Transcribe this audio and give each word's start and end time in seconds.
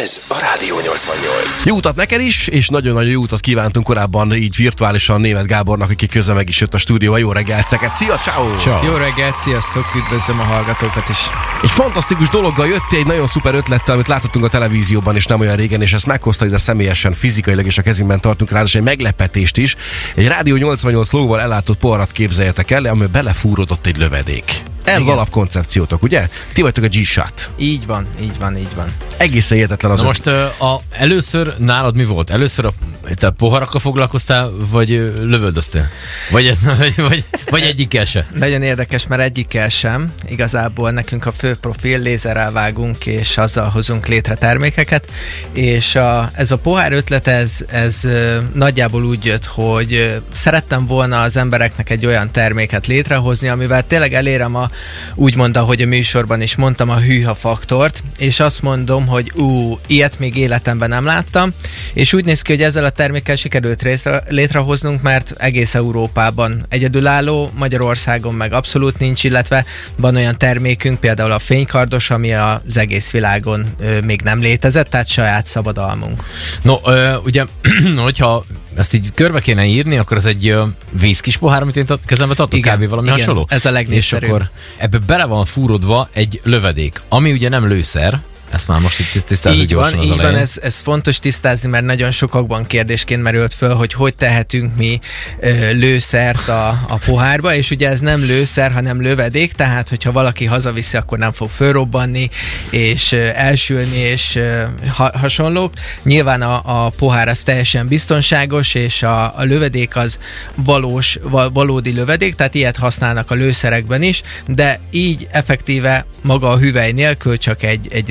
Ez 0.00 0.26
a 0.28 0.38
Rádió 0.40 0.80
88. 0.80 1.64
Jó 1.64 1.76
utat 1.76 1.96
neked 1.96 2.20
is, 2.20 2.46
és 2.46 2.68
nagyon-nagyon 2.68 3.10
jó 3.10 3.20
utat 3.20 3.40
kívántunk 3.40 3.86
korábban 3.86 4.34
így 4.34 4.56
virtuálisan 4.56 5.20
német 5.20 5.46
Gábornak, 5.46 5.90
aki 5.90 6.06
közben 6.06 6.36
meg 6.36 6.48
is 6.48 6.60
jött 6.60 6.74
a 6.74 6.78
stúdióba. 6.78 7.18
Jó 7.18 7.32
reggelt, 7.32 7.68
szeket. 7.68 7.92
Szia, 7.94 8.18
ciao. 8.18 8.56
Ciao. 8.56 8.84
Jó 8.84 8.96
reggelt, 8.96 9.36
sziasztok, 9.36 9.84
üdvözlöm 9.96 10.40
a 10.40 10.42
hallgatókat 10.42 11.08
is. 11.08 11.18
Egy 11.62 11.70
fantasztikus 11.70 12.28
dologgal 12.28 12.66
jött 12.66 12.92
egy 12.92 13.06
nagyon 13.06 13.26
szuper 13.26 13.54
ötlettel, 13.54 13.94
amit 13.94 14.08
láthattunk 14.08 14.44
a 14.44 14.48
televízióban 14.48 15.16
is 15.16 15.26
nem 15.26 15.40
olyan 15.40 15.56
régen, 15.56 15.82
és 15.82 15.92
ezt 15.92 16.06
meghozta 16.06 16.46
ide 16.46 16.58
személyesen, 16.58 17.12
fizikailag 17.12 17.66
és 17.66 17.78
a 17.78 17.82
kezünkben 17.82 18.20
tartunk 18.20 18.50
rá, 18.50 18.62
és 18.62 18.74
egy 18.74 18.82
meglepetést 18.82 19.58
is. 19.58 19.76
Egy 20.14 20.26
Rádió 20.26 20.56
88 20.56 21.12
lóval 21.12 21.40
ellátott 21.40 21.78
poharat 21.78 22.12
képzeljetek 22.12 22.70
el, 22.70 22.84
amiben 22.84 23.10
belefúródott 23.12 23.86
egy 23.86 23.96
lövedék. 23.96 24.62
Ez 24.84 24.96
az 24.96 25.02
Igen. 25.02 25.14
alapkoncepciótok, 25.14 26.02
ugye? 26.02 26.28
Ti 26.52 26.62
vagytok 26.62 26.84
a 26.84 26.88
G-Shot. 26.88 27.50
Így 27.56 27.86
van, 27.86 28.06
így 28.20 28.38
van, 28.38 28.56
így 28.56 28.74
van. 28.74 28.86
Egészen 29.16 29.56
hihetetlen 29.56 29.90
az 29.90 30.00
Na 30.00 30.06
most 30.06 30.26
a, 30.26 30.80
először 30.90 31.54
nálad 31.58 31.96
mi 31.96 32.04
volt? 32.04 32.30
Először 32.30 32.64
a, 32.64 32.72
te 33.14 33.30
poharakkal 33.30 33.80
foglalkoztál, 33.80 34.50
vagy 34.70 34.88
lövöldöztél? 35.18 35.88
Vagy, 36.30 36.46
ez, 36.46 36.58
vagy, 36.78 36.94
vagy, 36.96 37.24
vagy 37.50 37.62
egyikkel 37.62 38.04
se? 38.04 38.26
Nagyon 38.34 38.62
érdekes, 38.62 39.06
mert 39.06 39.22
egyikkel 39.22 39.68
sem. 39.68 40.12
Igazából 40.28 40.90
nekünk 40.90 41.26
a 41.26 41.32
fő 41.32 41.56
profil, 41.60 41.98
lézerrel 41.98 42.52
vágunk, 42.52 43.06
és 43.06 43.38
azzal 43.38 43.68
hozunk 43.68 44.06
létre 44.06 44.34
termékeket. 44.34 45.08
És 45.52 45.94
a, 45.94 46.30
ez 46.34 46.50
a 46.50 46.58
pohár 46.58 46.92
ötlet, 46.92 47.26
ez, 47.26 47.64
ez 47.68 48.08
nagyjából 48.52 49.04
úgy 49.04 49.24
jött, 49.24 49.44
hogy 49.44 50.20
szerettem 50.30 50.86
volna 50.86 51.20
az 51.20 51.36
embereknek 51.36 51.90
egy 51.90 52.06
olyan 52.06 52.30
terméket 52.30 52.86
létrehozni, 52.86 53.48
amivel 53.48 53.86
tényleg 53.86 54.14
elérem 54.14 54.54
a, 54.54 54.70
úgymond, 55.14 55.56
ahogy 55.56 55.82
a 55.82 55.86
műsorban 55.86 56.40
is 56.40 56.56
mondtam, 56.56 56.90
a 56.90 56.98
hűha 56.98 57.34
faktort, 57.34 58.02
és 58.18 58.40
azt 58.40 58.62
mondom, 58.62 59.06
hogy 59.06 59.32
ú, 59.34 59.78
ilyet 59.86 60.18
még 60.18 60.36
életemben 60.36 60.88
nem 60.88 61.04
láttam, 61.04 61.50
és 61.94 62.12
úgy 62.12 62.24
néz 62.24 62.42
ki, 62.42 62.52
hogy 62.52 62.62
ezzel 62.62 62.84
a 62.84 62.90
termékkel 62.90 63.36
sikerült 63.36 63.82
részre, 63.82 64.22
létrehoznunk, 64.28 65.02
mert 65.02 65.34
egész 65.38 65.74
Európában 65.74 66.66
egyedülálló, 66.68 67.50
Magyarországon 67.58 68.34
meg 68.34 68.52
abszolút 68.52 68.98
nincs, 68.98 69.24
illetve 69.24 69.64
van 69.96 70.16
olyan 70.16 70.38
termékünk, 70.38 71.00
például 71.00 71.32
a 71.32 71.38
fénykardos, 71.38 72.10
ami 72.10 72.32
az 72.32 72.76
egész 72.76 73.10
világon 73.10 73.66
ö, 73.78 74.00
még 74.00 74.20
nem 74.22 74.40
létezett, 74.40 74.88
tehát 74.88 75.08
saját 75.08 75.46
szabadalmunk. 75.46 76.24
No, 76.62 76.76
ö, 76.84 77.16
ugye, 77.24 77.44
hogyha 77.96 78.44
ezt 78.76 78.94
így 78.94 79.10
körbe 79.14 79.40
kéne 79.40 79.64
írni, 79.66 79.96
akkor 79.98 80.16
ez 80.16 80.26
egy 80.26 80.54
vízkis 80.90 81.36
pohár, 81.36 81.62
amit 81.62 81.76
én 81.76 81.86
kezembe 82.06 82.34
tartok, 82.34 82.60
kb. 82.60 82.88
valami 82.88 83.06
igen, 83.06 83.18
hasonló. 83.18 83.46
ez 83.48 83.64
a 83.64 83.68
És 83.68 83.74
legnépszerűbb. 83.74 84.30
akkor 84.30 84.50
ebbe 84.76 84.98
bele 85.06 85.24
van 85.24 85.44
fúródva 85.44 86.08
egy 86.12 86.40
lövedék, 86.44 87.00
ami 87.08 87.32
ugye 87.32 87.48
nem 87.48 87.68
lőszer, 87.68 88.20
ezt 88.50 88.68
már 88.68 88.80
most 88.80 88.98
itt 88.98 89.24
tisztázzuk 89.24 89.60
Így 89.60 89.68
gyorsan 89.68 89.98
van, 89.98 90.06
így 90.06 90.16
van, 90.16 90.34
ez, 90.34 90.58
ez 90.62 90.80
fontos 90.80 91.18
tisztázni, 91.18 91.70
mert 91.70 91.84
nagyon 91.84 92.10
sokakban 92.10 92.66
kérdésként 92.66 93.22
merült 93.22 93.54
föl, 93.54 93.74
hogy 93.74 93.92
hogy 93.92 94.14
tehetünk 94.14 94.76
mi 94.76 94.98
ö, 95.40 95.72
lőszert 95.72 96.48
a, 96.48 96.68
a 96.88 96.98
pohárba, 97.04 97.54
és 97.54 97.70
ugye 97.70 97.88
ez 97.88 98.00
nem 98.00 98.20
lőszer, 98.20 98.72
hanem 98.72 99.02
lövedék, 99.02 99.52
tehát 99.52 99.88
hogyha 99.88 100.12
valaki 100.12 100.44
hazaviszi, 100.44 100.96
akkor 100.96 101.18
nem 101.18 101.32
fog 101.32 101.48
fölrobbanni, 101.48 102.30
és 102.70 103.12
ö, 103.12 103.28
elsülni, 103.34 103.96
és 103.96 104.36
ö, 104.36 104.62
ha, 104.88 105.10
hasonlók. 105.18 105.72
Nyilván 106.02 106.42
a, 106.42 106.84
a 106.84 106.90
pohár 106.98 107.28
az 107.28 107.42
teljesen 107.42 107.86
biztonságos, 107.86 108.74
és 108.74 109.02
a, 109.02 109.38
a 109.38 109.42
lövedék 109.42 109.96
az 109.96 110.18
valós, 110.54 111.18
val, 111.22 111.50
valódi 111.50 111.92
lövedék, 111.92 112.34
tehát 112.34 112.54
ilyet 112.54 112.76
használnak 112.76 113.30
a 113.30 113.34
lőszerekben 113.34 114.02
is, 114.02 114.22
de 114.46 114.80
így 114.90 115.28
effektíve 115.30 116.04
maga 116.22 116.48
a 116.48 116.58
hüvely 116.58 116.92
nélkül 116.92 117.36
csak 117.36 117.62
egy, 117.62 117.88
egy 117.90 118.10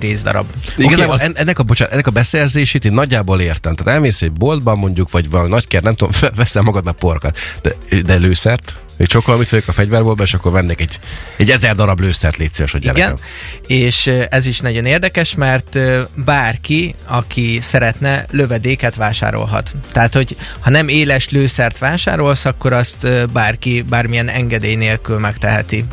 Igazából 0.78 1.14
azt- 1.14 1.24
en- 1.24 1.38
ennek, 1.38 1.60
a, 1.60 1.64
bocsánat, 1.64 1.94
ennek 1.94 2.08
a 2.08 2.12
beszerzését 2.12 2.86
én 2.86 2.94
nagyjából 2.94 3.42
értem. 3.42 3.76
Tehát 3.76 3.94
elmész 3.94 4.22
egy 4.22 4.32
boltban 4.32 4.78
mondjuk, 4.78 5.12
vagy 5.12 5.30
valami 5.30 5.50
nagykert, 5.50 5.84
nem 5.84 5.96
tudom, 5.96 6.14
veszel 6.36 6.62
magadnak 6.62 6.96
porkat. 6.96 7.38
De, 7.62 8.02
de 8.06 8.16
lőszert? 8.16 8.76
Még 8.98 9.24
valamit 9.26 9.50
vagyok 9.50 9.68
a 9.68 9.72
fegyverboltba, 9.72 10.24
és 10.24 10.34
akkor 10.34 10.52
vennék 10.52 10.82
egy, 10.82 11.00
egy 11.38 11.52
ezer 11.52 11.76
darab 11.76 12.00
lőszert, 12.00 12.38
légy 12.38 12.54
szíves, 12.54 12.72
hogy 12.72 12.82
Igen, 12.82 12.96
gyerekem. 12.96 13.18
és 13.68 14.06
ö, 14.06 14.24
ez 14.30 14.46
is 14.46 14.60
nagyon 14.60 14.86
érdekes, 14.86 15.36
mert 15.36 15.76
ö, 15.76 16.02
bárki, 16.16 16.96
aki 17.06 17.58
szeretne, 17.62 18.26
lövedéket 18.32 18.96
vásárolhat. 18.96 19.72
Tehát, 19.92 20.14
hogy 20.14 20.36
ha 20.60 20.70
nem 20.70 20.88
éles 20.88 21.30
lőszert 21.30 21.78
vásárolsz, 21.78 22.46
akkor 22.46 22.74
azt 22.74 23.04
ö, 23.04 23.24
bárki 23.34 23.82
bármilyen 23.82 24.28
engedély 24.28 24.76
nélkül 24.76 25.20
megteheti. 25.20 25.86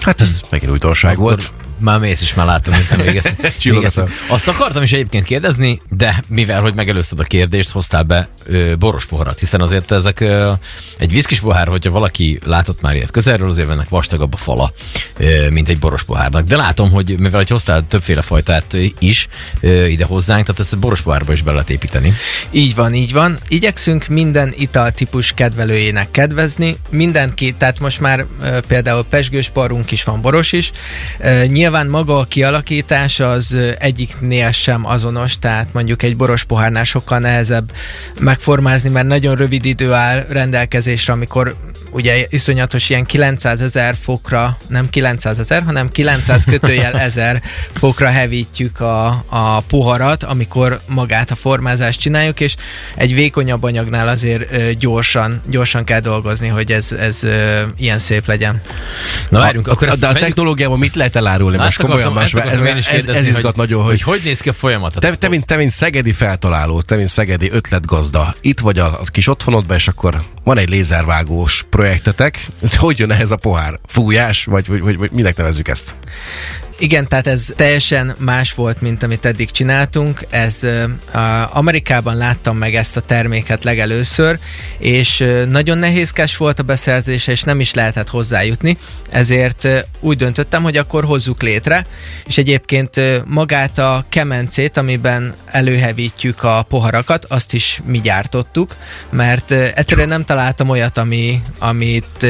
Hát 0.00 0.20
ez 0.20 0.40
megint 0.50 0.70
újdonság 0.70 1.16
volt. 1.16 1.50
Már 1.78 1.98
mész 1.98 2.22
is, 2.22 2.34
már 2.34 2.46
láttam, 2.46 2.74
mint 2.74 3.90
szem. 3.90 4.08
Azt 4.28 4.48
akartam 4.48 4.82
is 4.82 4.92
egyébként 4.92 5.24
kérdezni, 5.24 5.80
de 5.90 6.22
mivel, 6.28 6.60
hogy 6.60 6.74
megelőzted 6.74 7.20
a 7.20 7.22
kérdést, 7.22 7.70
hoztál 7.70 8.02
be 8.02 8.28
ö, 8.44 8.74
boros 8.78 9.06
poharat, 9.06 9.38
hiszen 9.38 9.60
azért 9.60 9.92
ezek 9.92 10.20
ö, 10.20 10.52
egy 10.98 11.12
viszkis 11.12 11.40
pohár, 11.40 11.68
hogyha 11.68 11.90
valaki 11.90 12.38
látott 12.44 12.80
már 12.80 12.94
ilyet 12.94 13.10
közelről, 13.10 13.48
azért 13.48 13.70
ennek 13.70 13.88
vastagabb 13.88 14.34
a 14.34 14.36
fala, 14.36 14.72
ö, 15.16 15.48
mint 15.50 15.68
egy 15.68 15.78
boros 15.78 16.02
pohárnak. 16.02 16.44
De 16.44 16.56
látom, 16.56 16.90
hogy 16.90 17.14
mivel 17.18 17.38
hogy 17.38 17.48
hoztál 17.48 17.86
többféle 17.88 18.22
fajtát 18.22 18.76
is 18.98 19.28
ö, 19.60 19.84
ide 19.84 20.04
hozzánk, 20.04 20.44
tehát 20.46 20.60
ezt 20.60 20.72
a 20.72 20.78
boros 20.78 21.00
pohárba 21.00 21.32
is 21.32 21.42
be 21.42 21.50
lehet 21.50 21.70
építeni. 21.70 22.14
Így 22.50 22.74
van, 22.74 22.94
így 22.94 23.12
van. 23.12 23.38
Igyekszünk 23.48 24.06
minden 24.06 24.52
italtípus 24.56 25.32
kedvelőjének 25.34 26.10
kedvezni. 26.10 26.76
Mindenki, 26.90 27.52
tehát 27.52 27.80
most 27.80 28.00
már 28.00 28.26
ö, 28.42 28.58
például 28.68 29.04
pesgős 29.04 29.48
parunk 29.48 29.90
is 29.90 30.04
van, 30.04 30.20
boros 30.20 30.52
is. 30.52 30.70
Ö, 31.18 31.44
nyilván 31.66 31.86
maga 31.86 32.18
a 32.18 32.24
kialakítás 32.24 33.20
az 33.20 33.56
egyiknél 33.78 34.50
sem 34.50 34.86
azonos, 34.86 35.38
tehát 35.38 35.72
mondjuk 35.72 36.02
egy 36.02 36.16
boros 36.16 36.44
pohárnál 36.44 36.84
sokkal 36.84 37.18
nehezebb 37.18 37.72
megformázni, 38.20 38.90
mert 38.90 39.06
nagyon 39.06 39.34
rövid 39.34 39.64
idő 39.64 39.92
áll 39.92 40.24
rendelkezésre, 40.28 41.12
amikor 41.12 41.56
ugye 41.90 42.26
iszonyatos 42.28 42.90
ilyen 42.90 43.04
900 43.04 43.60
ezer 43.60 43.96
fokra, 43.96 44.56
nem 44.68 44.90
900 44.90 45.38
ezer, 45.38 45.62
hanem 45.62 45.90
900 45.90 46.44
kötőjel 46.44 47.00
ezer 47.08 47.42
fokra 47.74 48.08
hevítjük 48.08 48.80
a, 48.80 49.24
a 49.28 49.60
poharat, 49.60 50.22
amikor 50.22 50.80
magát 50.88 51.30
a 51.30 51.34
formázást 51.34 52.00
csináljuk, 52.00 52.40
és 52.40 52.54
egy 52.94 53.14
vékonyabb 53.14 53.62
anyagnál 53.62 54.08
azért 54.08 54.76
gyorsan, 54.78 55.42
gyorsan 55.50 55.84
kell 55.84 56.00
dolgozni, 56.00 56.48
hogy 56.48 56.72
ez, 56.72 56.92
ez 56.92 57.20
ilyen 57.76 57.98
szép 57.98 58.26
legyen. 58.26 58.60
Na 59.28 59.38
várjunk, 59.38 59.68
akkor 59.68 59.88
ezt 59.88 60.00
de 60.00 60.06
a 60.06 60.12
technológiában 60.12 60.78
mit 60.78 60.94
lehet 60.94 61.16
elárulni? 61.16 61.55
Most 61.64 61.80
komolyan, 61.80 62.06
akartam, 62.06 62.22
most, 62.22 62.36
ezt 62.36 62.44
akartam 62.44 62.66
ez, 62.66 62.76
ez, 62.76 62.86
kérdezni, 62.86 63.20
ez 63.20 63.26
izgat 63.26 63.44
hogy, 63.44 63.56
nagyon, 63.56 63.82
hogy 63.82 64.02
hogy 64.02 64.16
hogy 64.16 64.24
néz 64.24 64.40
ki 64.40 64.48
a 64.48 64.52
folyamat. 64.52 64.94
te, 64.98 65.16
te, 65.16 65.28
mint, 65.28 65.46
te, 65.46 65.56
mint 65.56 65.70
szegedi 65.70 66.12
feltaláló, 66.12 66.80
te, 66.80 66.96
mint 66.96 67.08
szegedi 67.08 67.50
ötletgazda, 67.50 68.34
itt 68.40 68.60
vagy 68.60 68.78
a, 68.78 68.86
a 68.86 69.04
kis 69.04 69.28
otthonodban, 69.28 69.76
és 69.76 69.88
akkor 69.88 70.22
van 70.44 70.58
egy 70.58 70.68
lézervágós 70.68 71.64
projektetek. 71.70 72.46
Hogy 72.76 72.98
jön 72.98 73.10
ehhez 73.10 73.30
a 73.30 73.36
pohár? 73.36 73.78
Fújás? 73.86 74.44
Vagy, 74.44 74.66
vagy, 74.66 74.80
vagy, 74.80 74.96
vagy 74.96 75.10
minek 75.10 75.36
nevezzük 75.36 75.68
ezt? 75.68 75.94
Igen, 76.78 77.08
tehát 77.08 77.26
ez 77.26 77.52
teljesen 77.56 78.14
más 78.18 78.54
volt, 78.54 78.80
mint 78.80 79.02
amit 79.02 79.26
eddig 79.26 79.50
csináltunk. 79.50 80.26
Ez 80.30 80.66
Amerikában 81.52 82.16
láttam 82.16 82.56
meg 82.56 82.74
ezt 82.74 82.96
a 82.96 83.00
terméket 83.00 83.64
legelőször, 83.64 84.38
és 84.78 85.24
nagyon 85.48 85.78
nehézkes 85.78 86.36
volt 86.36 86.58
a 86.58 86.62
beszerzése, 86.62 87.32
és 87.32 87.42
nem 87.42 87.60
is 87.60 87.74
lehetett 87.74 88.08
hozzájutni, 88.08 88.76
ezért 89.10 89.68
úgy 90.00 90.16
döntöttem, 90.16 90.62
hogy 90.62 90.76
akkor 90.76 91.04
hozzuk 91.04 91.42
létre, 91.42 91.86
és 92.26 92.38
egyébként 92.38 93.00
magát 93.24 93.78
a 93.78 94.04
kemencét, 94.08 94.76
amiben 94.76 95.34
előhevítjük 95.46 96.42
a 96.42 96.62
poharakat, 96.68 97.24
azt 97.24 97.52
is 97.52 97.80
mi 97.86 98.00
gyártottuk, 98.00 98.76
mert 99.10 99.50
egyszerűen 99.50 100.08
nem 100.08 100.24
találtam 100.24 100.68
olyat, 100.68 100.98
ami, 100.98 101.42
amit 101.58 102.26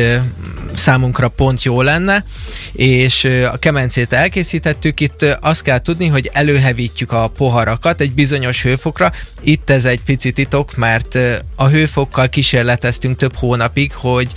számunkra 0.75 1.29
pont 1.29 1.63
jó 1.63 1.83
lenne, 1.83 2.25
és 2.73 3.25
a 3.25 3.57
kemencét 3.57 4.13
elkészítettük. 4.13 4.35
Itt 4.37 5.23
ö, 5.23 5.33
azt 5.41 5.63
kell 5.63 5.79
tudni, 5.79 6.07
hogy 6.07 6.31
előhevítjük 6.33 7.13
a 7.13 7.29
poharakat 7.29 8.01
egy 8.01 8.13
bizonyos 8.13 8.63
hőfokra. 8.63 9.13
Itt 9.43 9.71
ez 9.71 9.85
egy 9.85 10.01
pici 10.01 10.33
titok, 10.33 10.77
mert 10.77 11.19
a 11.55 11.67
hőfokkal 11.67 12.29
kísérleteztünk 12.29 13.17
több 13.17 13.35
hónapig, 13.35 13.93
hogy 13.93 14.33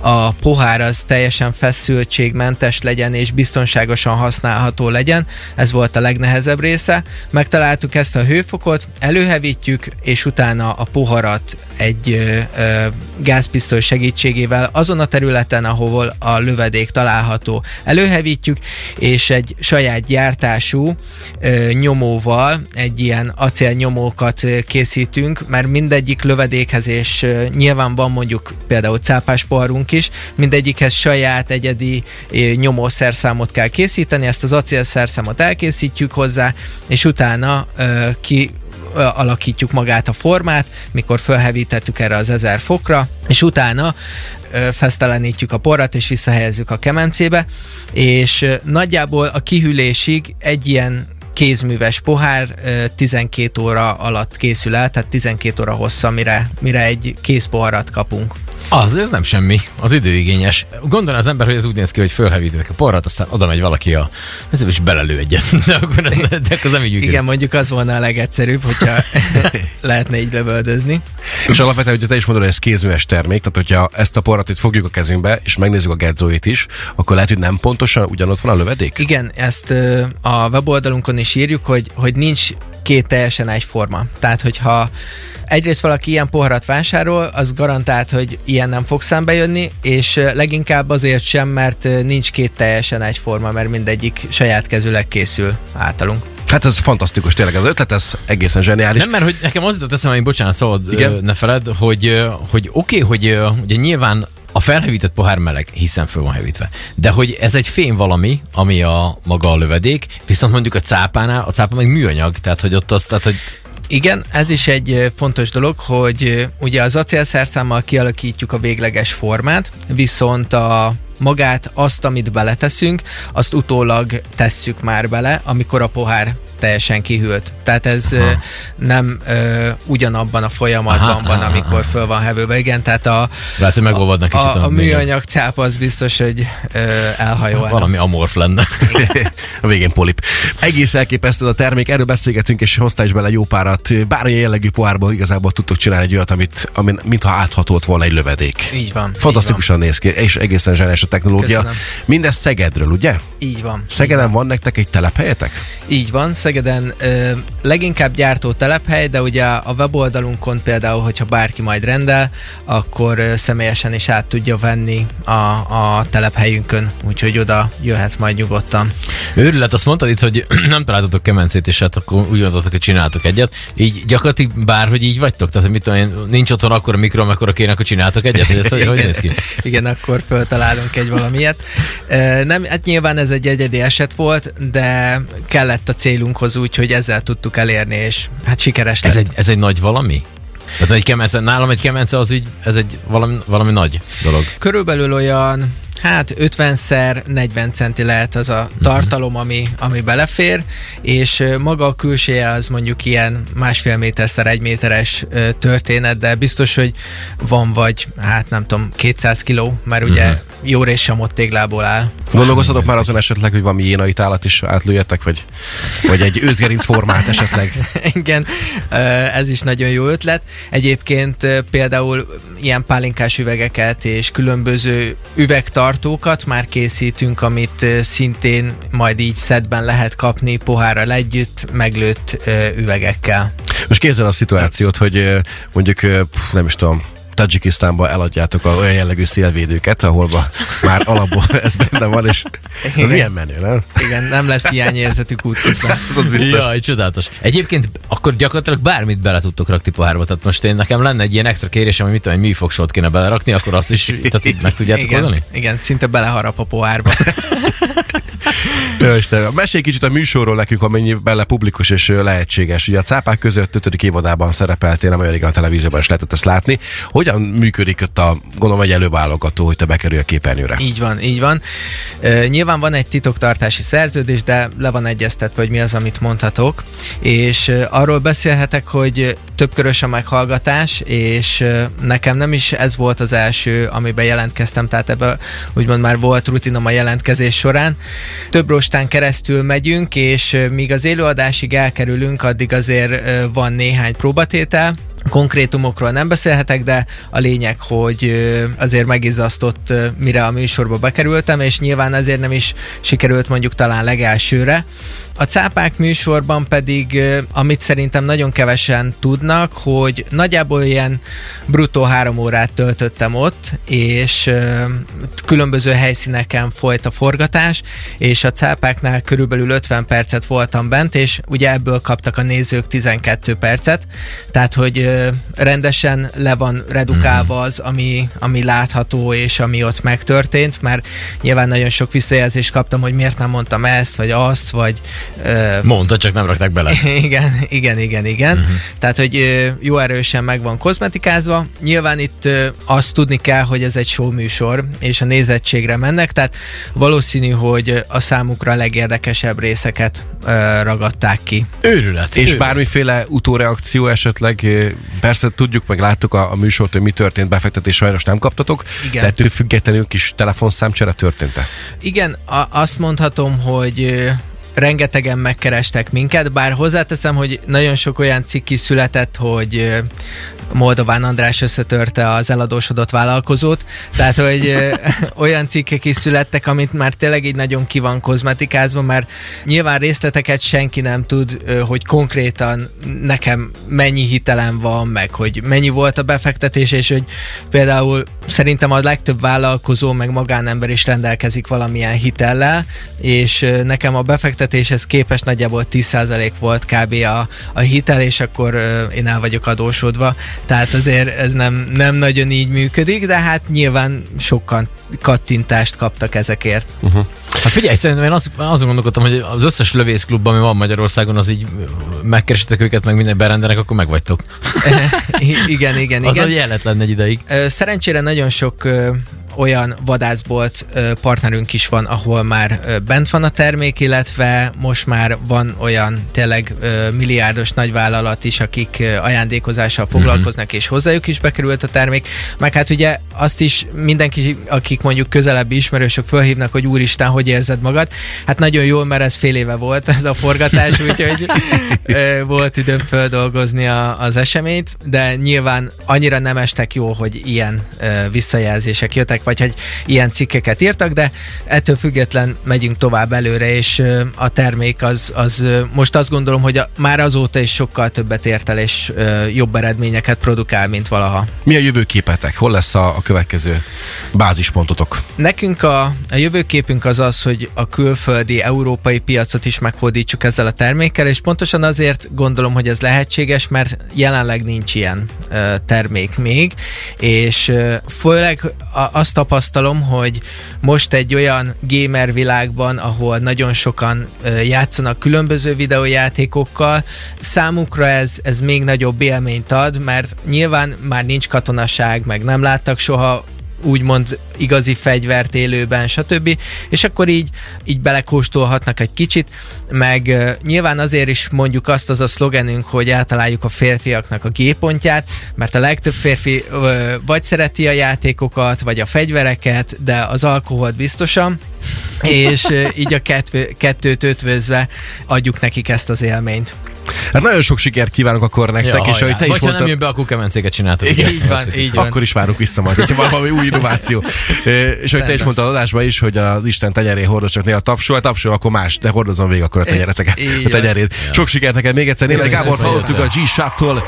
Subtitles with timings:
[0.00, 5.26] a pohár az teljesen feszültségmentes legyen és biztonságosan használható legyen.
[5.54, 7.02] Ez volt a legnehezebb része.
[7.30, 12.86] Megtaláltuk ezt a hőfokot, előhevítjük, és utána a poharat egy ö, ö,
[13.16, 17.64] gázpisztoly segítségével azon a területen, ahol a lövedék található.
[17.84, 18.56] Előhevítjük,
[18.98, 20.94] és egy saját gyártású
[21.40, 28.98] ö, nyomóval egy ilyen acélnyomókat készítünk, mert mindegyik lövedékhez, és ö, nyilván van mondjuk például
[28.98, 36.54] cápás poharunk is, mindegyikhez saját egyedi ö, nyomószerszámot kell készíteni, ezt az acélszerszámot elkészítjük hozzá,
[36.86, 38.50] és utána ö, ki
[38.94, 43.94] alakítjuk magát a formát, mikor felhevítettük erre az 1000 fokra, és utána
[44.72, 47.46] fesztelenítjük a porrat, és visszahelyezzük a kemencébe,
[47.92, 55.08] és nagyjából a kihűlésig egy ilyen kézműves pohár ö, 12 óra alatt készül el, tehát
[55.08, 58.34] 12 óra hossza, mire, mire egy kész poharat kapunk.
[58.68, 60.66] Az, ez nem semmi, az időigényes.
[60.88, 63.60] Gondolja az ember, hogy ez úgy néz ki, hogy fölhevítik a porrat, aztán oda megy
[63.60, 64.10] valaki a...
[64.50, 66.92] Ez is belelő egyet, de akkor, ez, de akkor ez nem így.
[66.92, 69.02] Igen, mondjuk az volna a legegyszerűbb, hogyha
[69.80, 71.00] lehetne így lövöldözni.
[71.48, 74.48] És alapvetően, hogyha te is mondod, hogy ez kézműves termék, tehát hogyha ezt a porrat
[74.48, 78.40] itt fogjuk a kezünkbe, és megnézzük a gedzóit is, akkor lehet, hogy nem pontosan ugyanott
[78.40, 78.98] van a lövedék?
[78.98, 79.70] Igen, ezt
[80.20, 82.50] a weboldalunkon is írjuk, hogy, hogy nincs
[82.82, 84.04] két teljesen egyforma.
[84.18, 84.90] Tehát, hogyha
[85.46, 90.90] egyrészt valaki ilyen poharat vásárol, az garantált, hogy ilyen nem fog szembe jönni, és leginkább
[90.90, 96.22] azért sem, mert nincs két teljesen egyforma, mert mindegyik saját kezüleg készül általunk.
[96.46, 99.02] Hát ez fantasztikus, tényleg az ötlet, ez egészen zseniális.
[99.02, 101.18] Nem, mert hogy nekem az jutott eszembe, hogy bocsánat, szabad, Igen.
[101.22, 106.22] ne feled, hogy, hogy oké, okay, hogy ugye nyilván a felhevített pohár meleg, hiszen föl
[106.22, 106.70] van hevítve.
[106.94, 111.44] De hogy ez egy fém valami, ami a maga a lövedék, viszont mondjuk a cápánál,
[111.46, 113.36] a cápa meg műanyag, tehát hogy ott az, tehát hogy
[113.86, 120.52] Igen, ez is egy fontos dolog, hogy ugye az acélszerszámmal kialakítjuk a végleges formát, viszont
[120.52, 123.02] a magát, azt, amit beleteszünk,
[123.32, 127.52] azt utólag tesszük már bele, amikor a pohár teljesen kihűlt.
[127.62, 128.32] Tehát ez Aha.
[128.76, 132.58] nem ö, ugyanabban a folyamatban Aha, van, amikor föl van hevőbe.
[132.58, 133.28] Igen, tehát a,
[133.58, 134.46] lehet, hogy megolvadnak kicsit.
[134.46, 136.78] a, a még műanyag cápa az biztos, hogy ö,
[137.16, 137.68] elhajolna.
[137.68, 138.66] Valami amorf lenne.
[139.62, 140.20] a végén polip.
[140.60, 144.06] Egész elképesztő a termék, erről beszélgetünk, és hoztál is bele jó párat.
[144.06, 148.70] Bármilyen jellegű pohárból igazából tudtok csinálni egy olyat, amit, ami, mintha áthatolt volna egy lövedék.
[148.74, 149.10] Így van.
[149.14, 151.46] Fantasztikusan néz ki, és egészen zseniális a technológia.
[151.46, 151.72] Köszönöm.
[152.04, 153.18] Mindez Szegedről, ugye?
[153.38, 153.84] Így van.
[153.88, 155.50] Szegeden van nektek egy telephelyetek?
[155.88, 157.30] Így van, Szegeden ö,
[157.62, 162.30] leginkább gyártó telephely, de ugye a weboldalunkon például, hogyha bárki majd rendel,
[162.64, 168.92] akkor ö, személyesen is át tudja venni a, a telephelyünkön, úgyhogy oda jöhet majd nyugodtan.
[169.34, 173.24] Őrület, azt mondtad itt, hogy nem találtatok kemencét, és hát akkor úgy gondoltok, hogy csináltok
[173.24, 173.54] egyet.
[173.76, 175.50] Így gyakorlatilag bárhogy így vagytok?
[175.50, 178.46] Tehát, mit tudom én, nincs otthon akkor a mikro, amikor kéne, akkor csináltok egyet?
[178.46, 179.30] Hogy ez hogy, hogy néz ki?
[179.62, 181.56] Igen, akkor föltalálunk egy valamilyet.
[182.44, 187.22] Nem, hát nyilván ez egy egyedi eset volt, de kellett a célunkhoz úgy, hogy ezzel
[187.22, 189.12] tudtuk elérni, és hát sikeres lett.
[189.12, 190.22] Ez egy, ez egy nagy valami?
[190.78, 194.42] Tehát egy kemence, nálam egy kemence az így, ez egy valami, valami nagy dolog.
[194.58, 195.72] Körülbelül olyan
[196.04, 200.62] hát 50-szer 40 centi lehet az a tartalom, ami, ami belefér,
[201.00, 205.24] és maga a külseje az mondjuk ilyen másfél méterszer egy méteres
[205.58, 206.92] történet, de biztos, hogy
[207.48, 210.40] van vagy, hát nem tudom, 200 kiló, mert ugye Mhm.
[210.62, 212.10] jó rész sem ott téglából áll.
[212.32, 215.44] Gondolkoztatok már azon esetleg, hogy valami jénait állat is átlőjetek, vagy,
[216.02, 217.88] vagy egy őzgerinc formát esetleg?
[218.14, 218.46] Igen,
[219.34, 220.42] ez is nagyon jó ötlet.
[220.70, 222.26] Egyébként például
[222.60, 225.16] ilyen pálinkás üvegeket és különböző
[225.94, 232.36] üvegtartókat már készítünk, amit szintén majd így szedben lehet kapni pohárral együtt, meglőtt
[232.76, 233.52] üvegekkel.
[233.88, 235.40] Most képzel a szituációt, hogy
[235.72, 236.00] mondjuk,
[236.52, 237.02] nem is tudom,
[237.34, 240.28] Tajikisztánba eladjátok a olyan jellegű szélvédőket, ahol
[240.82, 243.08] már alapból ez benne van, és az Igen.
[243.08, 243.82] milyen menő, nem?
[244.00, 245.96] Igen, nem lesz hiányérzetük útközben.
[246.50, 247.28] Jaj, csodálatos.
[247.40, 250.24] Egyébként akkor gyakorlatilag bármit bele tudtok rakni pohárba.
[250.24, 253.08] Tehát most én nekem lenne egy ilyen extra kérésem, hogy mit tudom, egy műfogsort kéne
[253.08, 255.42] belerakni, akkor azt is tehát így meg tudjátok Igen, oldani?
[255.52, 257.10] igen, szinte beleharap a pohárba.
[258.98, 262.88] Jó, Isten, mesélj kicsit a műsorról nekünk, amennyi bele publikus és lehetséges.
[262.88, 264.02] Ugye a cápák között 5.
[264.02, 266.78] évadában szerepeltél, nem olyan régen a televízióban is lehetett ezt látni.
[267.08, 270.76] Hogyan működik ott a, gondolom, egy előválogató, hogy te bekerülj a képernyőre?
[270.80, 271.60] Így van, így van.
[272.20, 276.82] Ö, nyilván van egy titoktartási szerződés, de le van egyeztetve, hogy mi az, amit mondhatok.
[277.18, 281.64] És arról beszélhetek, hogy többkörös a meghallgatás, és
[282.00, 285.38] nekem nem is ez volt az első, amiben jelentkeztem, tehát ebben
[285.72, 287.96] úgymond már volt rutinom a jelentkezés során.
[288.50, 294.94] Több rostán keresztül megyünk, és míg az élőadásig elkerülünk, addig azért van néhány próbatétel,
[295.30, 298.32] Konkrétumokról nem beszélhetek, de a lényeg, hogy
[298.78, 304.84] azért megizzasztott, mire a műsorba bekerültem, és nyilván ezért nem is sikerült mondjuk talán legelsőre,
[305.36, 307.22] A cápák műsorban pedig,
[307.52, 311.20] amit szerintem nagyon kevesen tudnak, hogy nagyjából ilyen
[311.66, 314.50] bruttó három órát töltöttem ott, és
[315.44, 317.82] különböző helyszíneken folyt a forgatás,
[318.18, 323.54] és a cápáknál körülbelül 50 percet voltam bent, és ugye ebből kaptak a nézők 12
[323.54, 324.06] percet,
[324.50, 325.10] tehát hogy
[325.54, 331.06] rendesen le van redukálva az, ami, ami látható, és ami ott megtörtént, mert
[331.42, 335.00] nyilván nagyon sok visszajelzést kaptam, hogy miért nem mondtam ezt, vagy azt, vagy
[335.82, 336.92] Mondta, csak nem rakták bele.
[337.26, 338.58] igen, igen, igen, igen.
[338.58, 338.74] Uh-huh.
[338.98, 341.66] Tehát, hogy jó erősen meg van kozmetikázva.
[341.80, 342.48] Nyilván itt
[342.84, 346.56] azt tudni kell, hogy ez egy show műsor, és a nézettségre mennek, tehát
[346.92, 350.24] valószínű, hogy a számukra a legérdekesebb részeket
[350.82, 351.66] ragadták ki.
[351.80, 352.36] Őrület.
[352.36, 352.58] És őrület.
[352.58, 354.66] bármiféle utóreakció esetleg,
[355.20, 359.22] persze tudjuk, meg láttuk a, a műsort, hogy mi történt, befektetés sajnos nem kaptatok, Igen.
[359.22, 361.66] de ettől függetlenül kis telefonszámcsere történt-e?
[362.00, 364.30] Igen, a- azt mondhatom, hogy
[364.74, 370.02] rengetegen megkerestek minket, bár hozzáteszem, hogy nagyon sok olyan cikk is született, hogy
[370.72, 373.84] Moldován András összetörte az eladósodott vállalkozót,
[374.16, 374.76] tehát hogy
[375.44, 379.30] olyan cikkek is születtek, amit már tényleg így nagyon ki van kozmetikázva, mert
[379.64, 382.90] nyilván részleteket senki nem tud, hogy konkrétan
[383.22, 387.24] nekem mennyi hitelem van, meg hogy mennyi volt a befektetés, és hogy
[387.70, 392.86] például szerintem a legtöbb vállalkozó, meg magánember is rendelkezik valamilyen hitellel,
[393.20, 394.22] és nekem a
[394.64, 397.12] befektetéshez képest nagyjából 10% volt kb.
[397.12, 398.74] a, a hitel, és akkor
[399.14, 400.34] én el vagyok adósodva.
[400.66, 404.88] Tehát azért ez nem, nem nagyon így működik, de hát nyilván sokan
[405.20, 406.88] kattintást kaptak ezekért.
[407.52, 411.48] Hát figyelj, szerintem én azt, azon gondolkodtam, hogy az összes lövészklub, ami van Magyarországon, az
[411.48, 411.66] így
[412.22, 414.40] megkeresitek őket, meg minden berendenek, akkor megvagytok.
[415.38, 416.48] I- igen, igen, Az igen.
[416.48, 417.38] egy jelet lenne egy ideig.
[417.66, 418.88] Szerencsére nagyon sok
[419.56, 420.86] olyan vadászbolt
[421.20, 426.74] partnerünk is van, ahol már bent van a termék, illetve most már van olyan tényleg
[427.12, 432.28] milliárdos nagyvállalat is, akik ajándékozással foglalkoznak, és hozzájuk is bekerült a termék.
[432.58, 437.80] Meg hát ugye azt is mindenki, akik mondjuk közelebbi ismerősök fölhívnak, hogy úristen, hogy érzed
[437.80, 438.08] magad?
[438.46, 441.46] Hát nagyon jól, mert ez fél éve volt ez a forgatás, úgyhogy
[442.46, 448.30] volt időm földolgozni a, az eseményt, de nyilván annyira nem estek jó, hogy ilyen ö,
[448.30, 449.74] visszajelzések jöttek, vagy hogy
[450.06, 451.30] ilyen cikkeket írtak, de
[451.64, 456.62] ettől független megyünk tovább előre, és ö, a termék az, az ö, most azt gondolom,
[456.62, 461.08] hogy a, már azóta is sokkal többet ért el, és ö, jobb eredményeket produkál, mint
[461.08, 461.46] valaha.
[461.62, 462.56] Mi a jövőképetek?
[462.56, 463.82] Hol lesz a, a következő
[464.32, 465.22] bázispontotok?
[465.34, 470.70] Nekünk a, a jövőképünk az az, hogy a külföldi, európai piacot is meghódítsuk ezzel a
[470.70, 476.72] termékkel, és pontosan azért gondolom, hogy ez lehetséges, mert jelenleg nincs ilyen ö, termék még,
[477.18, 478.60] és ö, főleg
[478.92, 480.40] a, azt tapasztalom, hogy
[480.80, 487.04] most egy olyan gamer világban, ahol nagyon sokan ö, játszanak különböző videójátékokkal,
[487.40, 492.98] számukra ez, ez még nagyobb élményt ad, mert nyilván már nincs katonaság, meg nem láttak
[492.98, 493.13] soha
[493.84, 496.58] úgymond igazi fegyvert élőben, stb.
[496.88, 497.48] És akkor így,
[497.84, 499.50] így belekóstolhatnak egy kicsit,
[499.90, 504.48] meg uh, nyilván azért is mondjuk azt az a szlogenünk, hogy eltaláljuk a férfiaknak a
[504.48, 510.44] G-pontját, mert a legtöbb férfi uh, vagy szereti a játékokat, vagy a fegyvereket, de az
[510.44, 511.58] alkoholt biztosan,
[512.22, 514.88] és uh, így a kettő, kettőt ötvözve
[515.26, 516.74] adjuk nekik ezt az élményt.
[517.34, 519.98] Hát nagyon sok sikert kívánok akkor nektek, és ahogy te is ha nem mondtad, jön
[519.98, 521.08] be, akkor kemencéket csináltok.
[521.08, 522.06] Igen, Így van, így van.
[522.06, 524.24] akkor is várunk vissza majd, hogyha valami új innováció.
[525.02, 528.20] És ahogy te is mondtad adásban is, hogy az Isten tenyerén hordoz csak néha tapsol,
[528.20, 530.70] tapsol, akkor más, de hordozom végig akkor a tenyereteket, a van.
[530.70, 531.14] tenyerét.
[531.32, 532.28] Sok sikert neked még egyszer.
[532.28, 533.42] Német Gábor hallottuk a jöttél.
[533.42, 534.04] G-Shot-tól.